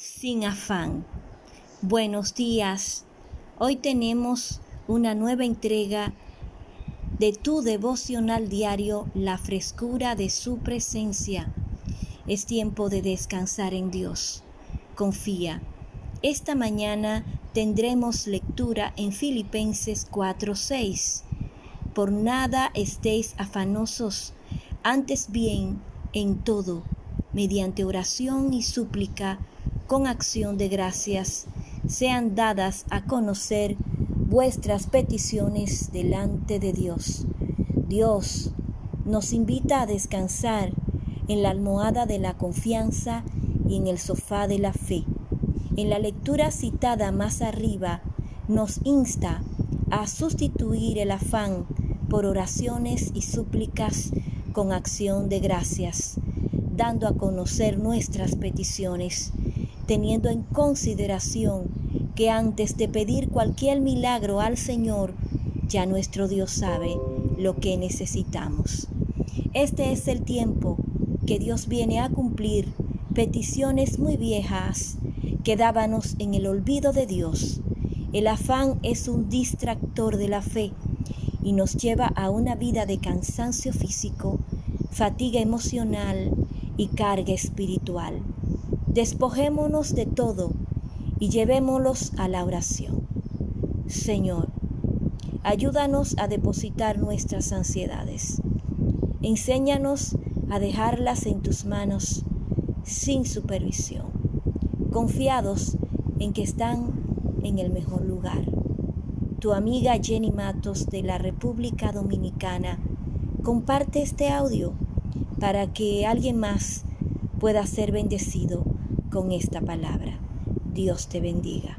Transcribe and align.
sin 0.00 0.46
afán. 0.46 1.04
Buenos 1.82 2.34
días. 2.34 3.04
Hoy 3.58 3.76
tenemos 3.76 4.62
una 4.88 5.14
nueva 5.14 5.44
entrega 5.44 6.14
de 7.18 7.34
tu 7.34 7.60
devocional 7.60 8.48
diario, 8.48 9.10
la 9.12 9.36
frescura 9.36 10.14
de 10.14 10.30
su 10.30 10.56
presencia. 10.56 11.52
Es 12.26 12.46
tiempo 12.46 12.88
de 12.88 13.02
descansar 13.02 13.74
en 13.74 13.90
Dios. 13.90 14.42
Confía. 14.94 15.60
Esta 16.22 16.54
mañana 16.54 17.22
tendremos 17.52 18.26
lectura 18.26 18.94
en 18.96 19.12
Filipenses 19.12 20.06
4:6. 20.10 21.24
Por 21.92 22.10
nada 22.10 22.70
estéis 22.72 23.34
afanosos, 23.36 24.32
antes 24.82 25.30
bien, 25.30 25.78
en 26.14 26.38
todo, 26.38 26.84
mediante 27.34 27.84
oración 27.84 28.54
y 28.54 28.62
súplica, 28.62 29.38
con 29.90 30.06
acción 30.06 30.56
de 30.56 30.68
gracias, 30.68 31.46
sean 31.88 32.36
dadas 32.36 32.84
a 32.90 33.06
conocer 33.06 33.76
vuestras 34.28 34.86
peticiones 34.86 35.90
delante 35.90 36.60
de 36.60 36.72
Dios. 36.72 37.26
Dios 37.88 38.52
nos 39.04 39.32
invita 39.32 39.80
a 39.80 39.86
descansar 39.86 40.70
en 41.26 41.42
la 41.42 41.50
almohada 41.50 42.06
de 42.06 42.20
la 42.20 42.34
confianza 42.34 43.24
y 43.68 43.78
en 43.78 43.88
el 43.88 43.98
sofá 43.98 44.46
de 44.46 44.60
la 44.60 44.72
fe. 44.72 45.02
En 45.76 45.90
la 45.90 45.98
lectura 45.98 46.52
citada 46.52 47.10
más 47.10 47.42
arriba 47.42 48.00
nos 48.46 48.78
insta 48.84 49.42
a 49.90 50.06
sustituir 50.06 50.98
el 50.98 51.10
afán 51.10 51.66
por 52.08 52.26
oraciones 52.26 53.10
y 53.12 53.22
súplicas 53.22 54.12
con 54.52 54.70
acción 54.70 55.28
de 55.28 55.40
gracias, 55.40 56.20
dando 56.76 57.08
a 57.08 57.16
conocer 57.16 57.76
nuestras 57.80 58.36
peticiones 58.36 59.32
teniendo 59.90 60.28
en 60.28 60.44
consideración 60.44 61.64
que 62.14 62.30
antes 62.30 62.76
de 62.76 62.86
pedir 62.86 63.28
cualquier 63.28 63.80
milagro 63.80 64.40
al 64.40 64.56
Señor, 64.56 65.14
ya 65.66 65.84
nuestro 65.84 66.28
Dios 66.28 66.52
sabe 66.52 66.96
lo 67.36 67.56
que 67.56 67.76
necesitamos. 67.76 68.86
Este 69.52 69.90
es 69.90 70.06
el 70.06 70.22
tiempo 70.22 70.76
que 71.26 71.40
Dios 71.40 71.66
viene 71.66 71.98
a 71.98 72.08
cumplir 72.08 72.72
peticiones 73.14 73.98
muy 73.98 74.16
viejas 74.16 74.96
quedábamos 75.42 76.14
en 76.20 76.34
el 76.34 76.46
olvido 76.46 76.92
de 76.92 77.06
Dios. 77.06 77.60
El 78.12 78.28
afán 78.28 78.78
es 78.84 79.08
un 79.08 79.28
distractor 79.28 80.18
de 80.18 80.28
la 80.28 80.40
fe 80.40 80.70
y 81.42 81.52
nos 81.52 81.74
lleva 81.74 82.06
a 82.06 82.30
una 82.30 82.54
vida 82.54 82.86
de 82.86 82.98
cansancio 82.98 83.72
físico, 83.72 84.38
fatiga 84.92 85.40
emocional 85.40 86.30
y 86.76 86.86
carga 86.86 87.32
espiritual. 87.32 88.22
Despojémonos 88.92 89.94
de 89.94 90.04
todo 90.04 90.50
y 91.20 91.28
llevémoslos 91.28 92.12
a 92.18 92.26
la 92.26 92.44
oración. 92.44 93.06
Señor, 93.86 94.48
ayúdanos 95.44 96.16
a 96.18 96.26
depositar 96.26 96.98
nuestras 96.98 97.52
ansiedades. 97.52 98.42
Enséñanos 99.22 100.16
a 100.50 100.58
dejarlas 100.58 101.26
en 101.26 101.40
tus 101.40 101.66
manos 101.66 102.24
sin 102.82 103.26
supervisión, 103.26 104.06
confiados 104.90 105.76
en 106.18 106.32
que 106.32 106.42
están 106.42 106.90
en 107.44 107.60
el 107.60 107.70
mejor 107.70 108.04
lugar. 108.04 108.44
Tu 109.38 109.52
amiga 109.52 109.94
Jenny 110.02 110.32
Matos 110.32 110.86
de 110.86 111.04
la 111.04 111.16
República 111.16 111.92
Dominicana 111.92 112.80
comparte 113.44 114.02
este 114.02 114.30
audio 114.30 114.72
para 115.38 115.72
que 115.72 116.06
alguien 116.06 116.38
más 116.38 116.84
pueda 117.38 117.64
ser 117.66 117.92
bendecido 117.92 118.64
con 119.10 119.32
esta 119.32 119.60
palabra. 119.60 120.18
Dios 120.72 121.08
te 121.08 121.20
bendiga. 121.20 121.76